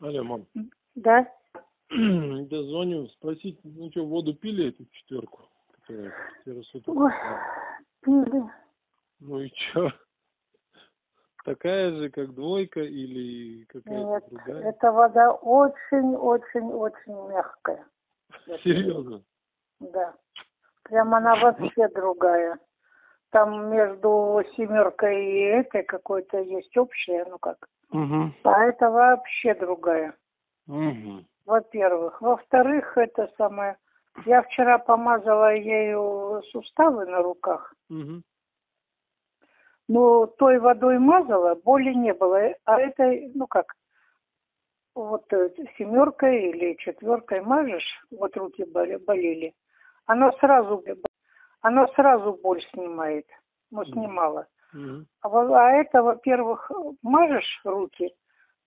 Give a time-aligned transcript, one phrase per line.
[0.00, 0.46] Алло, мам.
[0.94, 1.26] Да,
[1.90, 5.40] Да звоню спросить, ну что, воду пили эту четверку,
[5.72, 6.96] которая четверо суток?
[6.96, 7.12] Ой.
[8.00, 8.42] пили.
[9.20, 9.92] Ну и что?
[11.44, 14.62] Такая же, как двойка или Нет, какая-то другая?
[14.70, 17.86] эта вода очень-очень-очень мягкая.
[18.62, 19.22] Серьезно?
[19.80, 20.14] Да.
[20.84, 22.58] Прям она вообще другая.
[23.30, 27.68] Там между семеркой и этой какой-то есть общее, ну как.
[27.92, 28.32] Угу.
[28.44, 30.14] А это вообще другая.
[30.68, 31.24] Угу.
[31.46, 32.20] Во-первых.
[32.20, 33.76] Во-вторых, это самое.
[34.24, 37.74] Я вчера помазала ею суставы на руках.
[37.88, 38.22] Угу.
[39.88, 42.54] Ну, той водой мазала, боли не было.
[42.64, 43.74] А этой, ну как,
[44.94, 49.52] вот э, семеркой или четверкой мажешь, вот руки болели,
[50.06, 50.84] оно сразу,
[51.60, 53.26] оно сразу боль снимает.
[53.72, 54.46] Ну, снимала.
[54.74, 55.04] Угу.
[55.22, 56.70] А, а это, во-первых,
[57.02, 58.14] мажешь руки,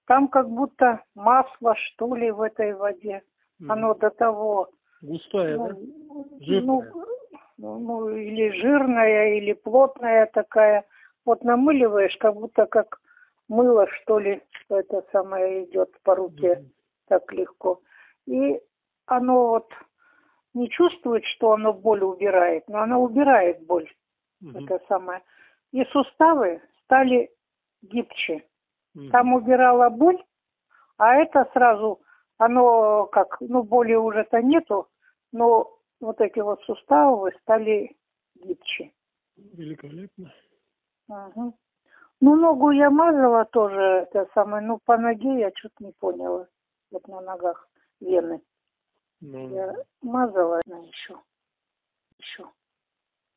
[0.06, 3.24] там как будто масло, что ли, в этой воде.
[3.68, 4.70] Оно до того,
[5.02, 5.76] Густая, ну, да?
[5.76, 6.94] ну, Жирная.
[7.58, 10.86] ну, ну, или жирная, или плотная такая.
[11.26, 13.00] Вот намыливаешь, как будто как
[13.48, 16.72] мыло, что ли, это самое идет по руке Мгм.
[17.08, 17.82] так легко.
[18.26, 18.60] И
[19.06, 19.70] оно вот
[20.54, 23.90] не чувствует, что оно боль убирает, но оно убирает боль,
[24.42, 24.58] Мгм.
[24.58, 25.22] это самое.
[25.74, 27.32] И суставы стали
[27.82, 28.48] гибче.
[28.94, 29.10] Мгм.
[29.10, 30.24] Там убирала боль,
[30.98, 32.00] а это сразу,
[32.38, 34.88] оно как, ну боли уже-то нету,
[35.32, 37.98] но вот эти вот суставы стали
[38.36, 38.94] гибче.
[39.36, 40.32] Великолепно.
[41.08, 41.56] Мгм.
[42.22, 46.48] Ну, ногу я мазала тоже, это самое, ну, по ноге я что-то не поняла.
[46.92, 47.68] Вот на ногах
[48.00, 48.42] вены.
[49.22, 51.20] Ну, Я мазала на еще.
[52.20, 52.48] Еще.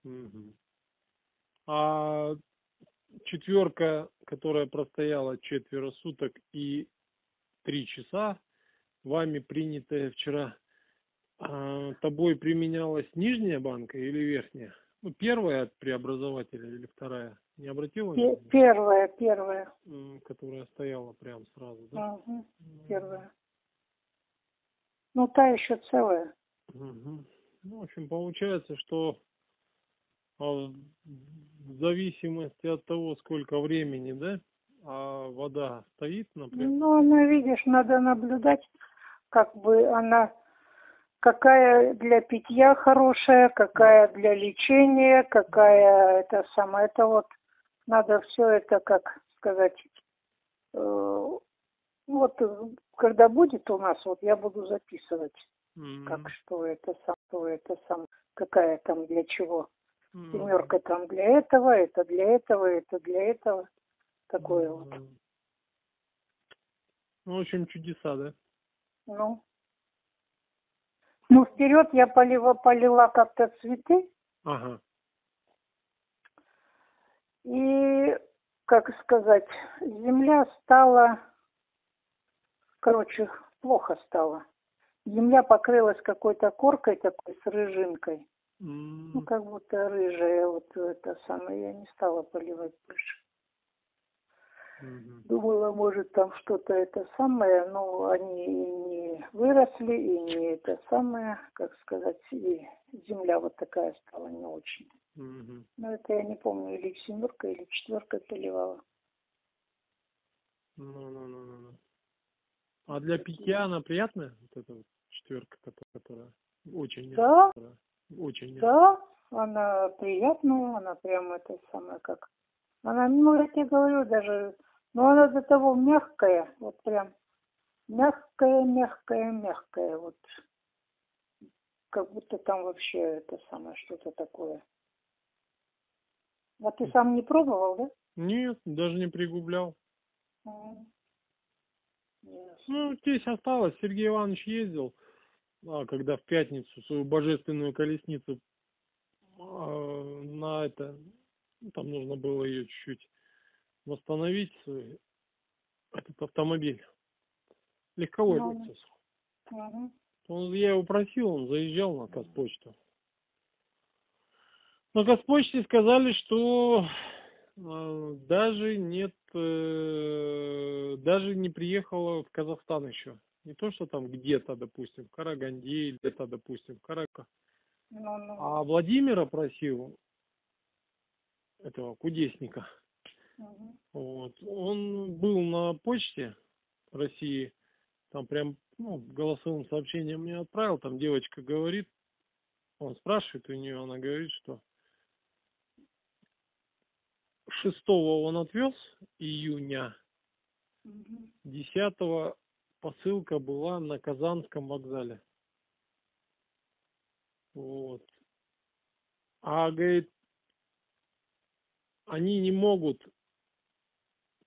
[0.04, 0.54] мгм.
[1.66, 2.34] А
[3.24, 6.88] четверка, которая простояла четверо суток и
[7.64, 8.38] три часа,
[9.02, 10.56] вами принятая вчера,
[11.38, 14.74] а, тобой применялась нижняя банка или верхняя?
[15.02, 17.38] Ну, первая от преобразователя или вторая?
[17.56, 18.36] Не обратила внимания?
[18.50, 19.72] Первая, первая.
[20.24, 22.16] Которая стояла прям сразу, да?
[22.26, 22.46] Мгм,
[22.88, 23.32] Первая.
[25.14, 26.34] Ну, та еще целая.
[26.74, 27.26] Мгм.
[27.62, 29.18] Ну, в общем, получается, что
[30.38, 34.38] в зависимости от того, сколько времени, да,
[34.84, 38.66] а вода стоит, например, Ну, она, видишь, надо наблюдать,
[39.30, 40.32] как бы она,
[41.20, 47.26] какая для питья хорошая, какая для лечения, какая это самое, это вот
[47.86, 49.76] надо все это, как сказать,
[50.74, 51.28] э,
[52.06, 52.58] вот э,
[52.96, 55.34] когда будет у нас, вот я буду записывать,
[55.76, 59.68] м, как что это сам, что это сам, какая там для чего.
[60.16, 63.68] М, Семерка там для этого, это для этого, это для этого.
[64.28, 64.92] Такое вот.
[64.92, 65.18] м.
[67.26, 68.32] Ну, в общем, чудеса, да?
[69.06, 69.42] Ну.
[71.28, 74.08] Ну, вперед я полила, полила как-то цветы.
[74.44, 74.80] Ага.
[77.44, 78.16] И,
[78.64, 79.46] как сказать,
[79.80, 81.18] земля стала,
[82.80, 83.28] короче,
[83.60, 84.44] плохо стало.
[85.04, 88.26] Земля покрылась какой-то коркой такой с рыжинкой.
[88.58, 91.62] Ну, как будто рыжая, вот это самое.
[91.62, 93.16] Я не стала поливать больше.
[94.80, 95.22] мгм.
[95.24, 101.76] Думала, может, там что-то это самое, но они не выросли, и не это самое, как
[101.80, 102.66] сказать, и
[103.08, 104.88] земля вот такая стала не очень.
[105.16, 105.66] Мгм.
[105.78, 108.80] Но это я не помню, или семерка, или четверка поливала.
[110.76, 111.78] Ну, ну, ну, ну, ну.
[112.86, 114.36] А для питья она приятная?
[114.40, 115.56] Вот эта вот четверка,
[115.92, 116.32] которая,
[116.72, 117.74] очень мягкая, Да,
[118.18, 119.00] очень да,
[119.30, 122.30] она приятная, она прям это самое как...
[122.82, 124.56] Она, ну, я тебе говорю, даже,
[124.94, 127.12] ну, она до того мягкая, вот прям
[127.88, 130.16] мягкая, мягкая, мягкая, вот.
[131.90, 134.62] Как будто там вообще это самое, что-то такое.
[136.62, 137.90] А ты сам не пробовал, да?
[138.16, 139.74] Нет, даже не пригублял.
[140.46, 140.86] М.
[142.22, 142.64] Ясно.
[142.68, 143.74] Ну, здесь осталось.
[143.80, 144.94] Сергей Иванович ездил,
[145.88, 148.40] когда в пятницу свою божественную колесницу
[149.38, 150.96] а, на это,
[151.60, 153.08] ну, там нужно было ее чуть-чуть
[153.84, 154.98] восстановить, свой,
[155.92, 156.84] этот автомобиль.
[157.96, 158.78] Легковой Ну, Lexus.
[159.50, 159.92] Мгм.
[160.28, 162.74] Он, я его просил, он заезжал на Казпочту.
[164.94, 166.86] На Казпочте сказали, что
[167.56, 173.18] э, даже нет, э, даже не приехала в Казахстан еще.
[173.46, 177.26] Не то, что там где-то, допустим, в Караганде, или где-то, допустим, в Карака.
[177.90, 179.96] Ну, ну, А Владимира просил,
[181.60, 182.68] этого кудесника,
[183.38, 183.78] мгм.
[183.92, 186.36] вот, он был на почте
[186.90, 187.52] России
[188.10, 191.88] Там прям, ну, голосовым сообщением мне отправил, там девочка говорит,
[192.80, 194.60] он спрашивает у нее, она говорит, что
[197.48, 198.74] шестого он отвез
[199.18, 199.96] июня,
[201.44, 202.36] десятого
[202.80, 205.20] посылка была на Казанском вокзале.
[207.54, 208.02] Вот.
[209.40, 210.10] А, говорит,
[212.06, 213.02] они не могут,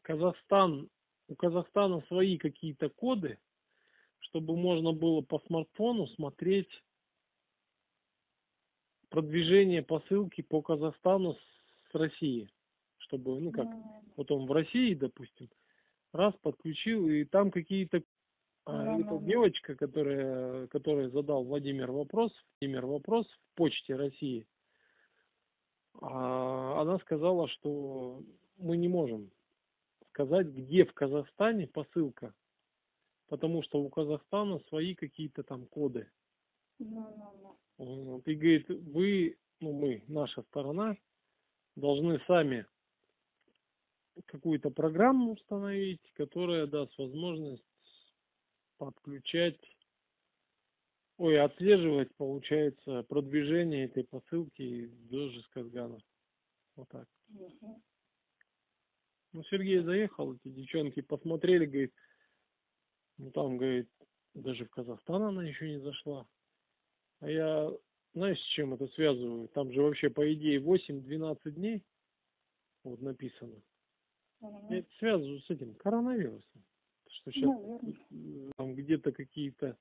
[0.01, 0.89] Казахстан,
[1.27, 3.37] у Казахстана свои какие-то коды,
[4.19, 6.69] чтобы можно было по смартфону смотреть
[9.09, 11.35] продвижение посылки по Казахстану
[11.91, 12.49] с России.
[12.97, 13.67] Чтобы, ну как,
[14.15, 15.49] вот он в России, допустим,
[16.11, 18.03] раз подключил, и там какие-то...
[18.69, 19.25] А, ну, ну.
[19.25, 22.31] девочка, которая, которая задал Владимир вопрос,
[22.62, 24.45] Владимир вопрос в почте России,
[26.01, 28.21] а, она сказала, что
[28.57, 29.31] мы не можем
[30.10, 32.33] сказать, где в Казахстане посылка,
[33.27, 36.10] потому что у Казахстана свои какие-то там коды.
[36.77, 38.21] Ну, ну, ну.
[38.25, 40.95] И говорит, вы, ну мы, наша сторона,
[41.75, 42.66] должны сами
[44.25, 47.63] какую-то программу установить, которая даст возможность
[48.79, 49.59] подключать,
[51.17, 55.99] ой, отслеживать, получается, продвижение этой посылки до Жесказгана.
[56.75, 57.07] Вот так.
[57.27, 57.83] Мгм.
[59.33, 61.93] Ну, Сергей заехал, эти девчонки посмотрели, говорит,
[63.17, 63.89] ну там, говорит,
[64.33, 66.25] даже в Казахстан она еще не зашла.
[67.19, 67.69] А я,
[68.13, 69.49] знаешь, с чем это связываю?
[69.49, 71.83] Там же вообще, по идее, 8-12 дней,
[72.83, 73.61] вот написано.
[74.39, 74.67] Мгм.
[74.69, 76.63] Я это связываю с этим коронавирусом.
[77.09, 78.51] Что сейчас Наверно.
[78.57, 79.77] там где-то какие-то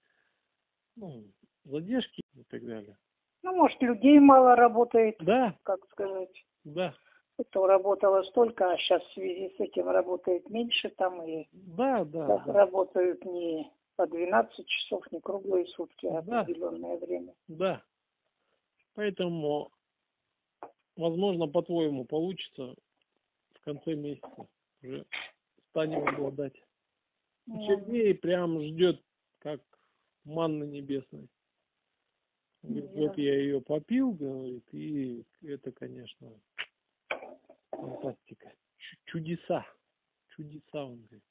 [0.97, 1.25] ну,
[1.65, 2.97] задержки и так далее.
[3.43, 6.45] Ну, может, людей мало работает, Да, как сказать.
[6.65, 6.95] да,
[7.39, 12.27] Это работало столько, а сейчас в связи с этим работает меньше там и да, да,
[12.27, 16.41] да, да, работают не по 12 часов, не круглые сутки, а Да.
[16.41, 17.35] определенное время.
[17.47, 17.83] да.
[18.95, 19.71] Поэтому,
[20.97, 22.75] возможно, по-твоему получится
[23.55, 24.49] в конце месяца
[24.83, 25.07] уже
[25.71, 26.55] станем обладать.
[27.49, 29.03] Ну, Сергей прям ждет,
[29.39, 29.63] как
[30.25, 31.29] манны небесной.
[32.63, 36.31] Говорит, вот я ее попил, говорит, и это, конечно,
[37.71, 38.53] фантастика.
[38.77, 39.67] Чу- Чудеса.
[40.37, 41.23] Чудеса, он говорит.